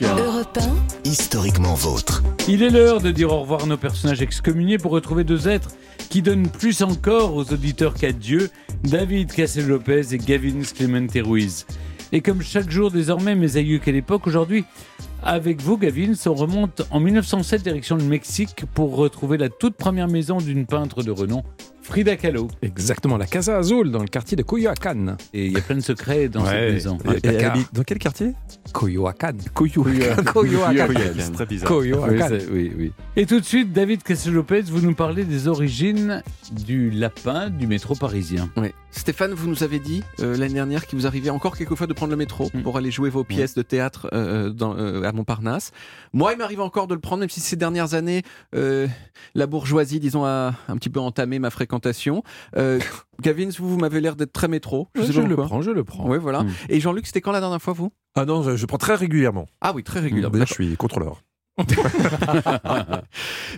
Europe 0.00 0.56
1, 1.04 1.08
historiquement 1.08 1.74
vôtre. 1.74 2.22
Il 2.48 2.62
est 2.62 2.70
l'heure 2.70 3.00
de 3.00 3.10
dire 3.10 3.32
au 3.32 3.40
revoir 3.40 3.64
à 3.64 3.66
nos 3.66 3.76
personnages 3.76 4.22
excommuniés 4.22 4.78
pour 4.78 4.92
retrouver 4.92 5.24
deux 5.24 5.48
êtres 5.48 5.70
qui 6.08 6.22
donnent 6.22 6.48
plus 6.48 6.82
encore 6.82 7.34
aux 7.34 7.52
auditeurs 7.52 7.94
qu'à 7.94 8.12
Dieu, 8.12 8.50
David 8.84 9.32
Cassel-Lopez 9.32 10.14
et 10.14 10.18
Gavin 10.18 10.60
Clemente 10.62 11.16
Ruiz. 11.16 11.66
Et 12.12 12.20
comme 12.20 12.42
chaque 12.42 12.70
jour 12.70 12.92
désormais, 12.92 13.34
mes 13.34 13.56
aïeux 13.56 13.78
qu'à 13.78 13.90
l'époque, 13.90 14.28
aujourd'hui, 14.28 14.64
avec 15.24 15.60
vous, 15.60 15.76
Gavin, 15.76 16.12
on 16.26 16.34
remonte 16.34 16.82
en 16.92 17.00
1907 17.00 17.64
direction 17.64 17.96
le 17.96 18.04
Mexique 18.04 18.66
pour 18.74 18.94
retrouver 18.94 19.36
la 19.36 19.48
toute 19.48 19.74
première 19.74 20.08
maison 20.08 20.38
d'une 20.38 20.64
peintre 20.64 21.02
de 21.02 21.10
renom, 21.10 21.42
Frida 21.88 22.16
Kahlo. 22.16 22.48
Exactement, 22.60 23.16
la 23.16 23.24
Casa 23.26 23.56
Azul 23.56 23.90
dans 23.90 24.00
le 24.02 24.08
quartier 24.08 24.36
de 24.36 24.42
Coyoacán. 24.42 25.16
Et 25.32 25.46
il 25.46 25.52
y 25.52 25.56
a 25.56 25.62
plein 25.62 25.76
de 25.76 25.80
secrets 25.80 26.28
dans 26.28 26.42
Ouais. 26.44 26.50
cette 26.50 26.72
maison. 26.74 26.98
Et- 27.06 27.08
et 27.08 27.20
elle 27.24 27.32
Dakar. 27.36 27.52
habite 27.54 27.74
dans 27.74 27.82
quel 27.82 27.98
quartier? 27.98 28.34
Coyoacán. 28.74 29.38
Coyoacán. 29.54 30.24
Coyoacán. 30.24 31.14
C'est 31.18 31.32
très 31.32 31.46
bizarre. 31.46 31.70
Oui, 31.72 31.90
Coyoacán. 31.90 32.38
oui, 32.52 32.72
oui. 32.76 32.92
Et 33.16 33.24
tout 33.24 33.40
de 33.40 33.44
suite, 33.44 33.72
David 33.72 34.02
Cassel-Lopez, 34.02 34.62
vous 34.68 34.82
nous 34.82 34.94
parlez 34.94 35.24
des 35.24 35.48
origines 35.48 36.22
du 36.52 36.90
lapin 36.90 37.48
du 37.48 37.66
métro 37.66 37.94
parisien. 37.94 38.50
Ouais. 38.58 38.74
Stéphane, 38.90 39.32
vous 39.32 39.48
nous 39.48 39.62
avez 39.62 39.78
dit 39.78 40.02
euh, 40.20 40.36
l'année 40.36 40.54
dernière 40.54 40.86
qu'il 40.86 40.98
vous 40.98 41.06
arrivait 41.06 41.30
encore 41.30 41.56
quelquefois 41.56 41.86
de 41.86 41.92
prendre 41.94 42.10
le 42.10 42.16
métro 42.16 42.50
Mm. 42.52 42.62
pour 42.62 42.76
aller 42.76 42.90
jouer 42.90 43.08
vos 43.10 43.24
pièces 43.24 43.54
de 43.54 43.62
théâtre 43.62 44.08
euh, 44.12 44.50
dans, 44.50 44.76
euh, 44.76 45.02
à 45.04 45.12
Montparnasse. 45.12 45.72
Moi, 46.12 46.32
il 46.32 46.38
m'arrive 46.38 46.60
encore 46.60 46.86
de 46.86 46.94
le 46.94 47.00
prendre, 47.00 47.20
même 47.20 47.28
si 47.30 47.40
ces 47.40 47.56
dernières 47.56 47.94
années, 47.94 48.22
euh, 48.54 48.86
la 49.34 49.46
bourgeoisie, 49.46 50.00
disons, 50.00 50.24
a 50.24 50.54
un 50.68 50.76
petit 50.76 50.90
peu 50.90 51.00
entamé 51.00 51.38
ma 51.38 51.50
fréquentation. 51.78 52.22
Euh, 52.56 52.78
Gavin, 53.22 53.48
vous, 53.58 53.68
vous 53.68 53.78
m'avez 53.78 54.00
l'air 54.00 54.16
d'être 54.16 54.32
très 54.32 54.48
métro. 54.48 54.88
Je, 54.94 55.02
sais 55.02 55.12
pas 55.12 55.26
le 55.26 55.36
prends, 55.36 55.62
je 55.62 55.70
le 55.70 55.84
prends. 55.84 56.08
Ouais, 56.08 56.18
voilà. 56.18 56.42
Mm. 56.42 56.50
Et 56.68 56.80
Jean-Luc, 56.80 57.06
c'était 57.06 57.20
quand 57.20 57.32
la 57.32 57.40
dernière 57.40 57.62
fois, 57.62 57.72
vous? 57.72 57.90
Ah 58.14 58.24
non, 58.24 58.42
je, 58.42 58.56
je 58.56 58.66
prends 58.66 58.78
très 58.78 58.94
régulièrement. 58.94 59.46
Ah 59.60 59.72
oui, 59.74 59.82
très 59.82 60.00
régulièrement. 60.00 60.38
Là, 60.38 60.44
je 60.46 60.54
suis 60.54 60.76
contrôleur. 60.76 61.22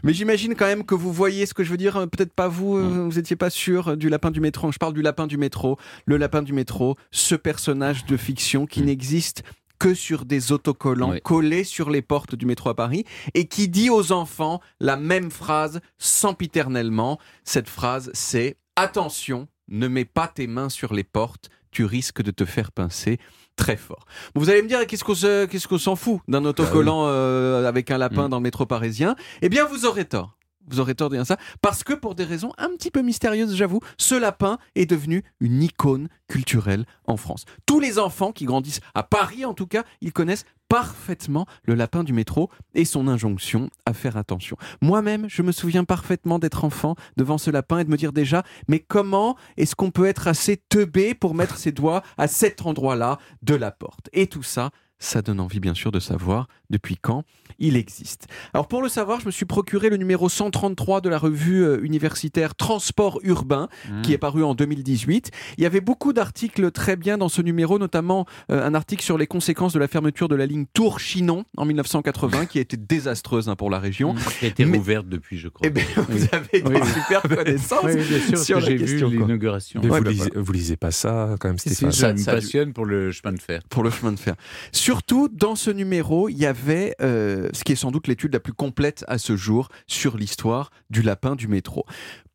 Mais 0.02 0.14
j'imagine 0.14 0.54
quand 0.54 0.66
même 0.66 0.84
que 0.84 0.94
vous 0.94 1.12
voyez 1.12 1.44
ce 1.46 1.54
que 1.54 1.64
je 1.64 1.70
veux 1.70 1.76
dire. 1.76 2.08
Peut-être 2.08 2.32
pas 2.32 2.48
vous, 2.48 2.76
euh, 2.78 3.04
vous 3.04 3.18
étiez 3.18 3.36
pas 3.36 3.50
sûr 3.50 3.96
du 3.96 4.08
lapin 4.08 4.30
du 4.30 4.40
métro. 4.40 4.72
Je 4.72 4.78
parle 4.78 4.94
du 4.94 5.02
lapin 5.02 5.26
du 5.26 5.36
métro. 5.36 5.76
Le 6.06 6.16
lapin 6.16 6.42
du 6.42 6.52
métro, 6.52 6.96
ce 7.10 7.34
personnage 7.34 8.06
de 8.06 8.16
fiction 8.16 8.66
qui 8.66 8.82
n'existe 8.82 9.42
que 9.80 9.94
sur 9.94 10.24
des 10.26 10.52
autocollants 10.52 11.14
collés 11.24 11.64
sur 11.64 11.90
les 11.90 12.02
portes 12.02 12.36
du 12.36 12.46
métro 12.46 12.68
à 12.68 12.76
Paris 12.76 13.04
et 13.34 13.48
qui 13.48 13.66
dit 13.66 13.90
aux 13.90 14.12
enfants 14.12 14.60
la 14.78 14.96
même 14.96 15.30
phrase 15.32 15.80
sempiternellement. 15.98 17.18
Cette 17.42 17.68
phrase, 17.68 18.10
c'est 18.14 18.56
Attention, 18.76 19.48
ne 19.68 19.88
mets 19.88 20.04
pas 20.06 20.28
tes 20.28 20.46
mains 20.46 20.68
sur 20.68 20.94
les 20.94 21.04
portes, 21.04 21.50
tu 21.70 21.84
risques 21.84 22.22
de 22.22 22.30
te 22.30 22.44
faire 22.44 22.72
pincer 22.72 23.18
très 23.56 23.76
fort. 23.76 24.06
Bon, 24.34 24.40
vous 24.40 24.48
allez 24.48 24.62
me 24.62 24.68
dire, 24.68 24.86
qu'est-ce 24.86 25.68
qu'on 25.68 25.78
s'en 25.78 25.96
fout 25.96 26.20
d'un 26.28 26.44
autocollant 26.44 27.04
euh, 27.06 27.68
avec 27.68 27.90
un 27.90 27.98
lapin 27.98 28.26
Mm. 28.26 28.30
dans 28.30 28.36
le 28.38 28.42
métro 28.42 28.64
parisien? 28.66 29.16
Eh 29.42 29.48
bien, 29.48 29.66
vous 29.66 29.84
aurez 29.86 30.04
tort. 30.06 30.36
Vous 30.68 30.80
aurez 30.80 30.94
tort 30.94 31.10
de 31.10 31.16
dire 31.16 31.26
ça, 31.26 31.36
parce 31.62 31.82
que 31.82 31.94
pour 31.94 32.14
des 32.14 32.24
raisons 32.24 32.52
un 32.58 32.68
petit 32.70 32.90
peu 32.90 33.02
mystérieuses, 33.02 33.54
j'avoue, 33.56 33.80
ce 33.96 34.14
lapin 34.14 34.58
est 34.74 34.86
devenu 34.86 35.24
une 35.40 35.62
icône 35.62 36.08
culturelle 36.28 36.84
en 37.06 37.16
France. 37.16 37.44
Tous 37.66 37.80
les 37.80 37.98
enfants 37.98 38.32
qui 38.32 38.44
grandissent 38.44 38.80
à 38.94 39.02
Paris, 39.02 39.44
en 39.44 39.54
tout 39.54 39.66
cas, 39.66 39.84
ils 40.00 40.12
connaissent 40.12 40.44
parfaitement 40.68 41.46
le 41.64 41.74
lapin 41.74 42.04
du 42.04 42.12
métro 42.12 42.48
et 42.74 42.84
son 42.84 43.08
injonction 43.08 43.70
à 43.86 43.92
faire 43.92 44.16
attention. 44.16 44.56
Moi-même, 44.80 45.28
je 45.28 45.42
me 45.42 45.50
souviens 45.50 45.84
parfaitement 45.84 46.38
d'être 46.38 46.64
enfant 46.64 46.94
devant 47.16 47.38
ce 47.38 47.50
lapin 47.50 47.80
et 47.80 47.84
de 47.84 47.90
me 47.90 47.96
dire 47.96 48.12
déjà, 48.12 48.44
mais 48.68 48.78
comment 48.78 49.36
est-ce 49.56 49.74
qu'on 49.74 49.90
peut 49.90 50.06
être 50.06 50.28
assez 50.28 50.56
teubé 50.68 51.14
pour 51.14 51.34
mettre 51.34 51.56
ses 51.56 51.72
doigts 51.72 52.02
à 52.18 52.28
cet 52.28 52.64
endroit-là 52.64 53.18
de 53.42 53.56
la 53.56 53.72
porte? 53.72 54.08
Et 54.12 54.28
tout 54.28 54.44
ça, 54.44 54.70
ça 55.00 55.22
donne 55.22 55.40
envie 55.40 55.60
bien 55.60 55.74
sûr 55.74 55.90
de 55.90 55.98
savoir 55.98 56.46
depuis 56.70 56.96
quand 56.96 57.24
il 57.58 57.76
existe? 57.76 58.26
Alors 58.54 58.68
pour 58.68 58.82
le 58.82 58.88
savoir, 58.88 59.20
je 59.20 59.26
me 59.26 59.30
suis 59.30 59.44
procuré 59.44 59.90
le 59.90 59.96
numéro 59.96 60.28
133 60.28 61.00
de 61.00 61.08
la 61.08 61.18
revue 61.18 61.62
euh, 61.64 61.80
universitaire 61.84 62.54
Transport 62.54 63.20
urbain 63.22 63.68
qui 64.02 64.12
est 64.12 64.18
paru 64.18 64.42
en 64.44 64.54
2018. 64.54 65.30
Il 65.58 65.62
y 65.62 65.66
avait 65.66 65.80
beaucoup 65.80 66.12
d'articles 66.12 66.70
très 66.70 66.96
bien 66.96 67.18
dans 67.18 67.28
ce 67.28 67.42
numéro, 67.42 67.78
notamment 67.78 68.26
euh, 68.50 68.64
un 68.66 68.74
article 68.74 69.02
sur 69.02 69.18
les 69.18 69.26
conséquences 69.26 69.72
de 69.72 69.78
la 69.78 69.88
fermeture 69.88 70.28
de 70.28 70.36
la 70.36 70.46
ligne 70.46 70.66
Tours-Chinon 70.72 71.44
en 71.56 71.64
1980 71.64 72.46
qui 72.46 72.58
a 72.58 72.60
été 72.62 72.76
désastreuse 72.76 73.48
hein, 73.48 73.56
pour 73.56 73.70
la 73.70 73.78
région. 73.78 74.14
Qui 74.38 74.44
a 74.46 74.48
été 74.48 74.64
Mais- 74.64 74.76
rouverte 74.78 75.08
depuis, 75.08 75.38
je 75.38 75.48
crois. 75.48 75.66
Eh 75.66 75.70
bien, 75.70 75.84
vous 75.96 76.14
Oui. 76.22 76.28
avez 76.32 76.62
des 76.62 76.68
Oui. 76.80 76.86
super 76.94 77.22
connaissances. 77.22 77.84
Oui, 77.84 77.94
bien 77.96 78.18
sûr, 78.20 78.20
sur 78.20 78.36
parce 78.36 78.46
que 78.46 78.52
la 78.54 78.60
j'ai 78.60 78.76
question, 78.76 79.08
vu 79.08 79.18
l'inauguration. 79.18 79.80
Vous, 79.82 79.88
bah, 79.88 80.00
lisez, 80.00 80.30
vous 80.34 80.52
lisez 80.52 80.76
pas 80.76 80.90
ça 80.92 81.34
quand 81.40 81.48
même, 81.48 81.58
Si, 81.58 81.68
si, 81.70 81.74
Stéphane? 81.74 81.92
ça 81.92 82.12
me 82.12 82.24
passionne 82.40 82.72
pour 82.72 82.84
le 82.86 83.10
chemin 83.10 83.32
de 83.32 83.40
fer. 83.40 83.60
pour 83.68 83.82
le 83.82 83.90
chemin 83.90 84.12
de 84.12 84.18
fer. 84.18 84.34
Surtout, 84.72 85.28
dans 85.32 85.56
ce 85.56 85.70
numéro, 85.70 86.28
il 86.28 86.36
y 86.38 86.46
avait 86.46 86.59
euh, 87.00 87.48
ce 87.52 87.64
qui 87.64 87.72
est 87.72 87.76
sans 87.76 87.90
doute 87.90 88.06
l'étude 88.06 88.32
la 88.32 88.40
plus 88.40 88.52
complète 88.52 89.04
à 89.08 89.18
ce 89.18 89.36
jour 89.36 89.68
sur 89.86 90.16
l'histoire 90.16 90.70
du 90.90 91.02
lapin 91.02 91.36
du 91.36 91.48
métro. 91.48 91.84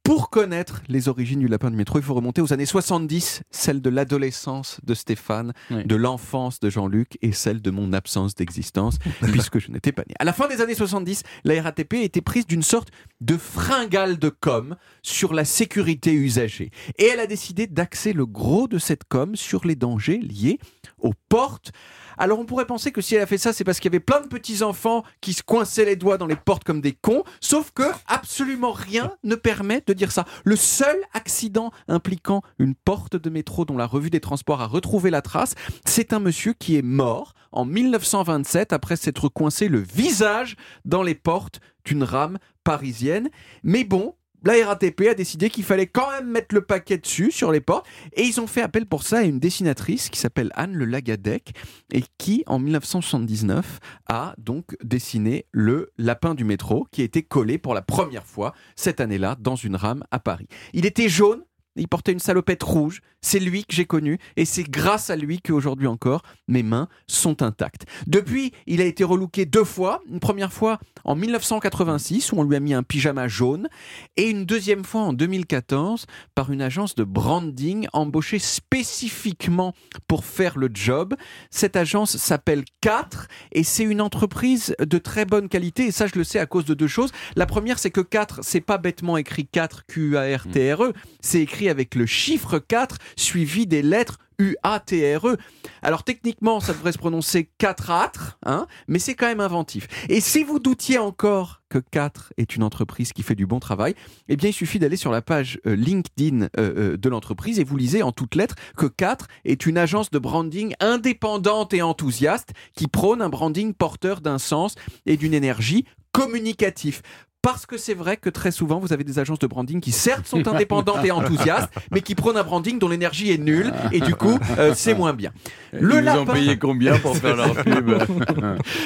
Pour 0.06 0.30
connaître 0.30 0.84
les 0.88 1.10
origines 1.10 1.40
du 1.40 1.48
lapin 1.48 1.72
du 1.72 1.76
métro, 1.78 1.98
il 1.98 2.04
faut 2.06 2.14
remonter 2.14 2.40
aux 2.40 2.54
années 2.54 2.68
70, 2.68 3.42
celle 3.50 3.82
de 3.82 3.90
l'adolescence 3.90 4.80
de 4.84 4.94
Stéphane, 4.94 5.52
Oui. 5.72 5.84
de 5.84 5.96
l'enfance 5.96 6.60
de 6.60 6.70
Jean-Luc 6.70 7.18
et 7.24 7.32
celle 7.32 7.60
de 7.60 7.72
mon 7.72 7.92
absence 7.92 8.36
d'existence, 8.36 9.00
puisque 9.32 9.58
je 9.58 9.72
n'étais 9.72 9.92
pas 9.92 10.04
né. 10.08 10.14
À 10.20 10.24
la 10.24 10.32
fin 10.32 10.48
des 10.48 10.62
années 10.62 10.76
70, 10.76 11.24
la 11.44 11.60
RATP 11.60 11.94
était 11.96 12.22
prise 12.22 12.46
d'une 12.46 12.62
sorte 12.62 12.90
de 13.20 13.36
fringale 13.36 14.20
de 14.20 14.30
com 14.30 14.76
sur 15.02 15.34
la 15.34 15.44
sécurité 15.44 16.14
usagée. 16.14 16.70
Et 17.00 17.06
elle 17.06 17.20
a 17.20 17.26
décidé 17.26 17.66
d'axer 17.66 18.14
le 18.14 18.28
gros 18.28 18.68
de 18.68 18.78
cette 18.78 19.06
com 19.06 19.36
sur 19.36 19.66
les 19.66 19.76
dangers 19.76 20.20
liés 20.20 20.60
aux 21.00 21.14
portes. 21.30 21.72
Alors 22.18 22.40
on 22.40 22.46
pourrait 22.46 22.66
penser 22.66 22.94
que 22.94 23.02
si 23.02 23.16
elle 23.16 23.22
a 23.24 23.26
fait 23.26 23.38
ça, 23.38 23.52
c'est 23.52 23.66
parce 23.66 23.80
qu'il 23.82 23.92
y 23.92 23.94
avait 23.94 24.00
plein 24.00 24.22
de 24.22 24.28
petits 24.28 24.64
enfants 24.64 25.04
qui 25.20 25.34
se 25.34 25.44
coinçaient 25.44 25.84
les 25.84 25.98
doigts 25.98 26.18
dans 26.18 26.28
les 26.28 26.38
portes 26.38 26.64
comme 26.64 26.80
des 26.80 26.94
cons, 26.94 27.24
sauf 27.42 27.72
que 27.72 27.84
absolument 28.08 28.72
rien 28.72 29.12
ne 29.26 29.36
permet 29.36 29.82
de 29.86 29.92
dire 29.96 30.12
ça. 30.12 30.26
Le 30.44 30.56
seul 30.56 30.96
accident 31.14 31.72
impliquant 31.88 32.42
une 32.60 32.76
porte 32.76 33.16
de 33.16 33.30
métro 33.30 33.66
dont 33.66 33.78
la 33.78 33.88
revue 33.88 34.10
des 34.10 34.20
transports 34.20 34.62
a 34.62 34.68
retrouvé 34.68 35.10
la 35.10 35.22
trace, 35.22 35.56
c'est 35.86 36.14
un 36.14 36.20
monsieur 36.20 36.54
qui 36.54 36.76
est 36.76 36.82
mort 36.82 37.34
en 37.52 37.66
1927 37.66 38.74
après 38.74 38.96
s'être 38.96 39.30
coincé 39.30 39.68
le 39.68 39.80
visage 39.80 40.56
dans 40.84 41.04
les 41.04 41.16
portes 41.16 41.60
d'une 41.86 42.04
rame 42.04 42.38
parisienne. 42.64 43.30
Mais 43.64 43.84
bon, 43.84 44.16
la 44.46 44.54
RATP 44.66 45.08
a 45.10 45.16
décidé 45.16 45.50
qu'il 45.50 45.64
fallait 45.64 45.88
quand 45.88 46.12
même 46.12 46.30
mettre 46.30 46.54
le 46.54 46.62
paquet 46.62 47.00
dessus 47.00 47.32
sur 47.32 47.52
les 47.52 47.62
portes 47.62 47.88
et 48.14 48.24
ils 48.24 48.40
ont 48.40 48.46
fait 48.46 48.62
appel 48.62 48.86
pour 48.86 49.02
ça 49.02 49.18
à 49.18 49.24
une 49.24 49.40
dessinatrice 49.40 50.10
qui 50.10 50.20
s'appelle 50.20 50.52
Anne 50.54 50.74
Le 50.74 50.86
Lagadec 50.86 51.54
et 51.92 52.04
qui, 52.20 52.44
en 52.46 52.60
1979, 52.60 53.80
a 54.08 54.36
donc 54.38 54.78
dessiné 54.84 55.48
le 55.52 55.92
lapin 55.98 56.36
du 56.36 56.44
métro 56.44 56.88
qui 56.92 57.02
a 57.02 57.06
été 57.06 57.24
collé 57.24 57.58
pour 57.58 57.74
la 57.74 57.82
première 57.82 58.26
fois 58.26 58.54
cette 58.76 59.02
année-là 59.02 59.36
dans 59.40 59.56
une 59.56 59.76
rame 59.76 60.04
à 60.12 60.20
Paris. 60.20 60.48
Il 60.74 60.86
était 60.86 61.10
jaune. 61.10 61.44
Il 61.76 61.88
portait 61.88 62.14
une 62.14 62.20
salopette 62.20 62.64
rouge. 62.64 63.02
C'est 63.22 63.40
lui 63.40 63.66
que 63.66 63.74
j'ai 63.74 63.86
connu 63.86 64.20
et 64.38 64.46
c'est 64.46 64.64
grâce 64.64 65.10
à 65.10 65.16
lui 65.16 65.42
qu'aujourd'hui 65.42 65.88
encore, 65.88 66.22
mes 66.48 66.64
mains 66.64 66.88
sont 67.08 67.42
intactes. 67.42 67.86
Depuis, 68.08 68.54
il 68.68 68.82
a 68.82 68.86
été 68.86 69.04
relooké 69.04 69.46
deux 69.46 69.64
fois. 69.64 70.02
Une 70.08 70.20
première 70.20 70.54
fois 70.54 70.80
en 71.04 71.16
1986 71.16 72.32
où 72.32 72.40
on 72.40 72.44
lui 72.44 72.56
a 72.56 72.60
mis 72.60 72.74
un 72.74 72.84
pyjama 72.84 73.28
jaune 73.28 73.68
et 74.16 74.30
une 74.30 74.46
deuxième 74.46 74.84
fois 74.84 75.02
en 75.02 75.14
2014 75.14 76.06
par 76.34 76.52
une 76.52 76.62
agence 76.62 76.96
de 76.96 77.04
branding 77.04 77.88
embauchée 77.94 78.40
spécifiquement 78.40 79.74
pour 80.08 80.24
faire 80.24 80.58
le 80.58 80.70
job. 80.74 81.16
Cette 81.50 81.76
agence 81.76 82.18
s'appelle 82.18 82.64
4 82.82 83.28
et 83.52 83.64
c'est 83.64 83.84
une 83.84 84.02
entreprise 84.02 84.76
de 84.80 84.98
très 84.98 85.26
bonne 85.26 85.50
qualité 85.50 85.88
et 85.88 85.92
ça 85.92 86.08
je 86.08 86.16
le 86.16 86.24
sais 86.24 86.40
à 86.40 86.46
cause 86.46 86.66
de 86.66 86.74
deux 86.74 86.88
choses. 86.88 87.12
La 87.36 87.46
première 87.46 87.80
c'est 87.80 87.92
que 87.92 88.02
4 88.02 88.40
c'est 88.44 88.62
pas 88.62 88.78
bêtement 88.78 89.18
écrit 89.18 89.48
4 89.48 89.86
Q 89.88 90.18
A 90.18 90.38
R 90.38 90.48
T 90.52 90.74
R 90.74 90.84
E, 90.84 90.94
c'est 91.22 91.42
écrit 91.42 91.65
avec 91.70 91.96
le 91.96 92.06
chiffre 92.06 92.60
4 92.60 92.98
suivi 93.16 93.68
des 93.68 93.82
lettres 93.82 94.20
U-A-T-R-E. 94.40 95.38
Alors 95.82 96.04
techniquement, 96.04 96.60
ça 96.60 96.74
devrait 96.74 96.92
se 96.92 96.98
prononcer 96.98 97.50
4 97.58 97.92
âtres, 97.92 98.38
hein, 98.46 98.68
mais 98.88 99.00
c'est 99.00 99.16
quand 99.16 99.28
même 99.28 99.40
inventif. 99.40 99.88
Et 100.10 100.22
si 100.22 100.44
vous 100.44 100.60
doutiez 100.60 100.98
encore 100.98 101.62
que 101.70 101.80
4 101.80 102.34
est 102.38 102.56
une 102.56 102.64
entreprise 102.64 103.14
qui 103.14 103.24
fait 103.24 103.36
du 103.36 103.46
bon 103.46 103.60
travail, 103.60 103.96
eh 104.28 104.36
bien 104.36 104.50
il 104.50 104.54
suffit 104.54 104.80
d'aller 104.80 104.98
sur 104.98 105.12
la 105.12 105.22
page 105.22 105.60
euh, 105.66 105.76
LinkedIn 105.76 106.44
euh, 106.44 106.48
euh, 106.58 106.98
de 106.98 107.10
l'entreprise 107.10 107.60
et 107.60 107.64
vous 107.64 107.78
lisez 107.78 108.04
en 108.04 108.12
toutes 108.12 108.36
lettres 108.36 108.56
que 108.78 108.86
4 108.86 109.28
est 109.46 109.66
une 109.66 109.78
agence 109.78 110.12
de 110.12 110.20
branding 110.20 110.74
indépendante 110.80 111.74
et 111.74 111.82
enthousiaste 111.82 112.54
qui 112.76 112.88
prône 112.88 113.22
un 113.22 113.30
branding 113.30 113.74
porteur 113.74 114.22
d'un 114.22 114.38
sens 114.38 114.76
et 115.06 115.18
d'une 115.18 115.34
énergie 115.34 115.86
communicatif. 116.12 117.02
Parce 117.46 117.68
que 117.68 117.78
c'est 117.78 117.94
vrai 117.94 118.18
que 118.18 118.32
très 118.32 118.50
souvent, 118.50 118.80
vous 118.80 118.92
avez 118.92 119.04
des 119.04 119.20
agences 119.20 119.38
de 119.38 119.46
branding 119.46 119.80
qui 119.80 119.92
certes 119.92 120.26
sont 120.26 120.48
indépendantes 120.48 121.06
et 121.06 121.12
enthousiastes, 121.12 121.70
mais 121.92 122.02
qui 122.02 122.16
prônent 122.16 122.38
un 122.38 122.44
branding 122.44 122.80
dont 122.80 122.90
l'énergie 122.90 123.32
est 123.32 123.38
nulle 123.38 123.72
et 123.92 124.00
du 124.00 124.16
coup, 124.16 124.40
euh, 124.58 124.74
c'est 124.76 124.96
moins 124.96 125.14
bien. 125.14 125.32
Le 125.72 125.98
Ils 125.98 126.10
vous 126.10 126.18
ont 126.18 126.26
payé 126.26 126.58
combien 126.58 126.98
pour 126.98 127.16
faire 127.16 127.36
leur 127.36 127.54
pub 127.64 127.92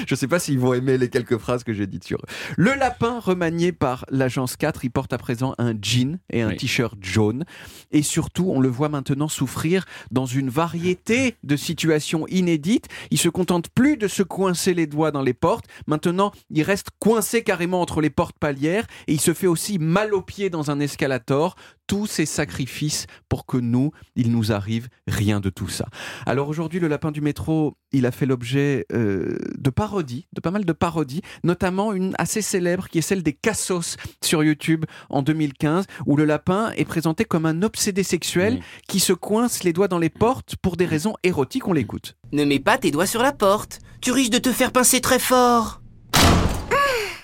Je 0.06 0.14
sais 0.14 0.28
pas 0.28 0.40
s'ils 0.40 0.60
vont 0.60 0.74
aimer 0.74 0.98
les 0.98 1.08
quelques 1.08 1.38
phrases 1.38 1.64
que 1.64 1.72
j'ai 1.72 1.88
dites 1.88 2.04
sur 2.04 2.18
eux. 2.18 2.28
Le 2.58 2.74
lapin 2.74 3.22
remanié 3.22 3.72
par 3.72 4.04
l'agence 4.10 4.58
4, 4.58 4.84
il 4.84 4.90
porte 4.92 5.14
à 5.14 5.18
présent 5.18 5.56
un 5.58 5.74
jean 5.82 6.20
et 6.30 6.42
un 6.42 6.54
t-shirt 6.54 6.98
jaune. 7.02 7.46
Et 7.92 8.02
surtout, 8.02 8.52
on 8.54 8.60
le 8.60 8.68
voit 8.68 8.90
maintenant 8.90 9.30
souffrir 9.30 9.86
dans 10.12 10.26
une 10.26 10.50
variété 10.50 11.38
de 11.46 11.56
situations 11.56 12.28
inédites. 12.28 12.88
Il 13.10 13.20
se 13.20 13.30
contente 13.30 13.70
plus 13.70 13.96
de 13.96 14.10
se 14.10 14.22
coincer 14.22 14.74
les 14.74 14.86
doigts 14.86 15.12
dans 15.12 15.22
les 15.22 15.34
portes. 15.34 15.64
Maintenant, 15.88 16.34
il 16.50 16.64
reste 16.64 16.88
coincé 17.00 17.42
carrément 17.42 17.80
entre 17.80 18.02
les 18.02 18.10
portes 18.10 18.36
et 19.08 19.14
il 19.14 19.20
se 19.20 19.34
fait 19.34 19.48
aussi 19.48 19.80
mal 19.80 20.14
aux 20.14 20.22
pieds 20.22 20.50
dans 20.50 20.72
un 20.72 20.80
escalator 20.80 21.56
tous 21.88 22.06
ces 22.06 22.28
sacrifices 22.28 23.08
pour 23.30 23.48
que 23.48 23.58
nous, 23.58 23.92
il 24.16 24.32
nous 24.32 24.52
arrive 24.52 24.90
rien 25.08 25.40
de 25.40 25.50
tout 25.50 25.70
ça. 25.70 25.88
Alors 26.28 26.48
aujourd'hui, 26.48 26.80
le 26.80 26.88
lapin 26.88 27.12
du 27.12 27.20
métro, 27.20 27.78
il 27.92 28.06
a 28.06 28.12
fait 28.12 28.28
l'objet 28.28 28.86
euh, 28.94 29.40
de 29.58 29.70
parodies, 29.72 30.28
de 30.34 30.40
pas 30.40 30.52
mal 30.52 30.66
de 30.66 30.72
parodies, 30.72 31.22
notamment 31.44 31.92
une 31.94 32.14
assez 32.20 32.44
célèbre 32.44 32.90
qui 32.90 33.00
est 33.00 33.02
celle 33.02 33.24
des 33.24 33.34
Cassos 33.34 33.98
sur 34.24 34.44
YouTube 34.44 34.86
en 35.10 35.24
2015, 35.24 35.86
où 36.06 36.16
le 36.16 36.26
lapin 36.26 36.72
est 36.78 36.86
présenté 36.86 37.26
comme 37.26 37.48
un 37.48 37.64
obsédé 37.64 38.04
sexuel 38.04 38.62
qui 38.88 39.00
se 39.00 39.14
coince 39.14 39.64
les 39.64 39.74
doigts 39.74 39.88
dans 39.88 39.98
les 39.98 40.12
portes 40.12 40.58
pour 40.58 40.78
des 40.78 40.86
raisons 40.86 41.16
érotiques. 41.24 41.68
On 41.68 41.74
l'écoute. 41.74 42.16
Ne 42.32 42.46
mets 42.46 42.60
pas 42.60 42.78
tes 42.78 42.92
doigts 42.92 43.08
sur 43.08 43.24
la 43.24 43.32
porte, 43.32 43.80
tu 44.00 44.12
risques 44.12 44.32
de 44.34 44.38
te 44.38 44.52
faire 44.52 44.72
pincer 44.72 45.02
très 45.02 45.20
fort. 45.20 45.82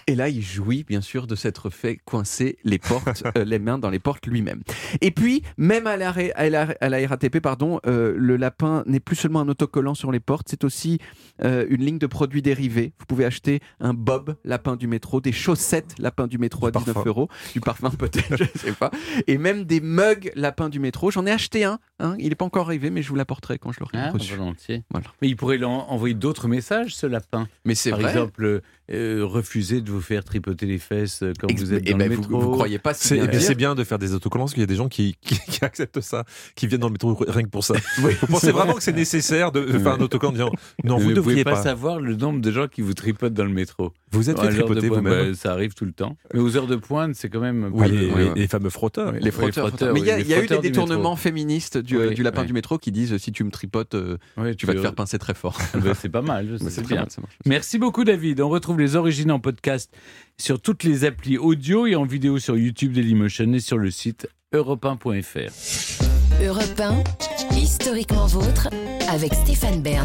Et 0.07 0.13
là, 0.13 0.29
il 0.29 0.43
jouit 0.43 0.83
bien 0.83 1.01
sûr 1.01 1.25
de 1.25 1.33
s'être 1.33 1.71
fait 1.71 1.97
coincer 2.05 2.59
les 2.63 2.77
portes, 2.77 3.23
euh, 3.37 3.43
les 3.43 3.57
mains 3.57 3.79
dans 3.79 3.89
les 3.89 3.97
portes 3.97 4.27
lui-même. 4.27 4.61
Et 5.01 5.09
puis, 5.09 5.41
même 5.57 5.87
à 5.87 5.97
la, 5.97 6.13
à 6.35 6.49
la, 6.89 7.07
RATP, 7.07 7.39
pardon, 7.39 7.79
euh, 7.87 8.13
le 8.15 8.37
lapin 8.37 8.83
n'est 8.85 8.99
plus 8.99 9.15
seulement 9.15 9.39
un 9.39 9.49
autocollant 9.49 9.95
sur 9.95 10.11
les 10.11 10.19
portes, 10.19 10.45
c'est 10.47 10.63
aussi 10.63 10.99
euh, 11.43 11.65
une 11.69 11.83
ligne 11.83 11.97
de 11.97 12.05
produits 12.05 12.43
dérivés. 12.43 12.93
Vous 12.99 13.07
pouvez 13.07 13.25
acheter 13.25 13.61
un 13.79 13.95
bob 13.95 14.35
lapin 14.43 14.75
du 14.75 14.85
métro, 14.85 15.21
des 15.21 15.31
chaussettes 15.31 15.95
lapin 15.97 16.27
du 16.27 16.37
métro 16.37 16.67
à 16.67 16.71
19 16.71 17.07
euros, 17.07 17.27
du 17.53 17.59
parfum 17.59 17.89
peut-être, 17.97 18.37
je 18.37 18.59
sais 18.59 18.73
pas, 18.73 18.91
et 19.25 19.39
même 19.39 19.63
des 19.63 19.81
mugs 19.81 20.31
lapin 20.35 20.69
du 20.69 20.79
métro. 20.79 21.09
J'en 21.09 21.25
ai 21.25 21.31
acheté 21.31 21.63
un, 21.63 21.79
hein. 21.99 22.15
il 22.19 22.29
n'est 22.29 22.35
pas 22.35 22.45
encore 22.45 22.67
arrivé, 22.67 22.91
mais 22.91 23.01
je 23.01 23.09
vous 23.09 23.15
l'apporterai 23.15 23.57
quand 23.57 23.71
je 23.71 23.79
l'aurai 23.79 23.97
ah, 23.97 24.11
Volontiers. 24.11 24.83
Voilà. 24.91 25.07
Mais 25.23 25.29
il 25.29 25.35
pourrait 25.35 25.63
envoyer 25.63 26.13
d'autres 26.13 26.47
messages, 26.47 26.95
ce 26.95 27.07
lapin. 27.07 27.47
Mais 27.63 27.73
c'est 27.73 27.89
Par 27.89 28.07
exemple, 28.07 28.61
refuser 28.89 29.81
de 29.81 29.89
vous 29.89 30.01
faire 30.01 30.23
tripoter 30.23 30.65
les 30.65 30.77
fesses 30.77 31.23
euh, 31.23 31.33
quand 31.39 31.51
vous 31.51 31.73
êtes 31.73 31.83
dans 31.83 31.97
le 31.97 32.03
ben, 32.03 32.09
métro. 32.09 32.39
Vous, 32.39 32.51
croyez 32.51 32.79
pas 32.79 32.93
C'est 32.93 33.27
bien, 33.27 33.53
bien 33.53 33.75
de 33.75 33.83
faire 33.83 33.99
des 33.99 34.13
autocollants 34.13 34.45
parce 34.45 34.53
qu'il 34.53 34.61
y 34.61 34.63
a 34.63 34.67
des 34.67 34.75
gens 34.75 34.89
qui, 34.89 35.17
qui, 35.21 35.63
acceptent 35.63 36.01
ça, 36.01 36.23
qui 36.55 36.67
viennent 36.67 36.81
dans 36.81 36.87
le 36.87 36.93
métro 36.93 37.15
rien 37.27 37.43
que 37.43 37.49
pour 37.49 37.63
ça. 37.63 37.73
vous 37.97 38.27
pensez 38.27 38.51
vraiment 38.51 38.73
que 38.73 38.83
c'est 38.83 38.93
nécessaire 38.93 39.51
de 39.51 39.65
faire 39.79 39.93
un 39.93 40.01
autocollant 40.01 40.31
en 40.31 40.33
disant 40.33 40.51
non, 40.83 40.97
vous 40.97 41.09
ne 41.09 41.15
devriez 41.15 41.43
pas, 41.43 41.53
pas 41.53 41.63
savoir 41.63 41.99
le 41.99 42.15
nombre 42.15 42.41
de 42.41 42.51
gens 42.51 42.67
qui 42.67 42.81
vous 42.81 42.93
tripotent 42.93 43.33
dans 43.33 43.45
le 43.45 43.53
métro. 43.53 43.93
Vous 44.15 44.29
êtes 44.29 44.39
fait 44.39 44.49
tripoter 44.49 44.89
vous-même 44.89 45.31
bah, 45.31 45.33
Ça 45.35 45.51
arrive 45.51 45.73
tout 45.73 45.85
le 45.85 45.91
temps. 45.91 46.17
Mais 46.33 46.39
aux 46.39 46.55
heures 46.57 46.67
de 46.67 46.75
pointe, 46.75 47.15
c'est 47.15 47.29
quand 47.29 47.39
même. 47.39 47.69
Oui, 47.73 47.89
les, 48.35 48.47
fameux 48.47 48.69
frotteurs. 48.69 49.11
Les 49.13 49.31
frotteurs. 49.31 49.71
Mais 49.93 49.99
il 49.99 50.05
y 50.05 50.33
a, 50.33 50.43
eu 50.43 50.47
des 50.47 50.59
détournements 50.59 51.15
féministes 51.15 51.77
du, 51.77 52.13
du 52.13 52.23
lapin 52.23 52.45
du 52.45 52.53
métro 52.53 52.77
qui 52.77 52.91
disent 52.91 53.17
si 53.17 53.31
tu 53.31 53.43
me 53.43 53.51
tripotes, 53.51 53.95
euh, 53.95 54.17
tu 54.57 54.65
vas 54.65 54.73
te 54.73 54.79
faire 54.79 54.95
pincer 54.95 55.19
très 55.19 55.33
fort. 55.33 55.57
Bah, 55.85 55.91
c'est 55.93 56.09
pas 56.09 56.21
mal. 56.21 56.57
C'est 56.69 56.87
bien. 56.87 57.05
Merci 57.45 57.77
beaucoup, 57.77 58.03
David. 58.03 58.41
On 58.41 58.49
retrouve 58.49 58.79
les 58.79 58.95
origines 58.95 59.31
en 59.31 59.39
podcast 59.39 59.91
sur 60.37 60.59
toutes 60.59 60.83
les 60.83 61.05
applis 61.05 61.37
audio 61.37 61.85
et 61.85 61.95
en 61.95 62.05
vidéo 62.05 62.39
sur 62.39 62.57
YouTube 62.57 62.93
Dailymotion 62.93 63.53
et 63.53 63.59
sur 63.59 63.77
le 63.77 63.91
site 63.91 64.27
europe1.fr. 64.53 65.51
Europe 66.43 66.79
1, 66.79 67.55
historiquement 67.55 68.25
vôtre, 68.25 68.69
avec 69.09 69.33
Stéphane 69.33 69.81
Bern. 69.81 70.03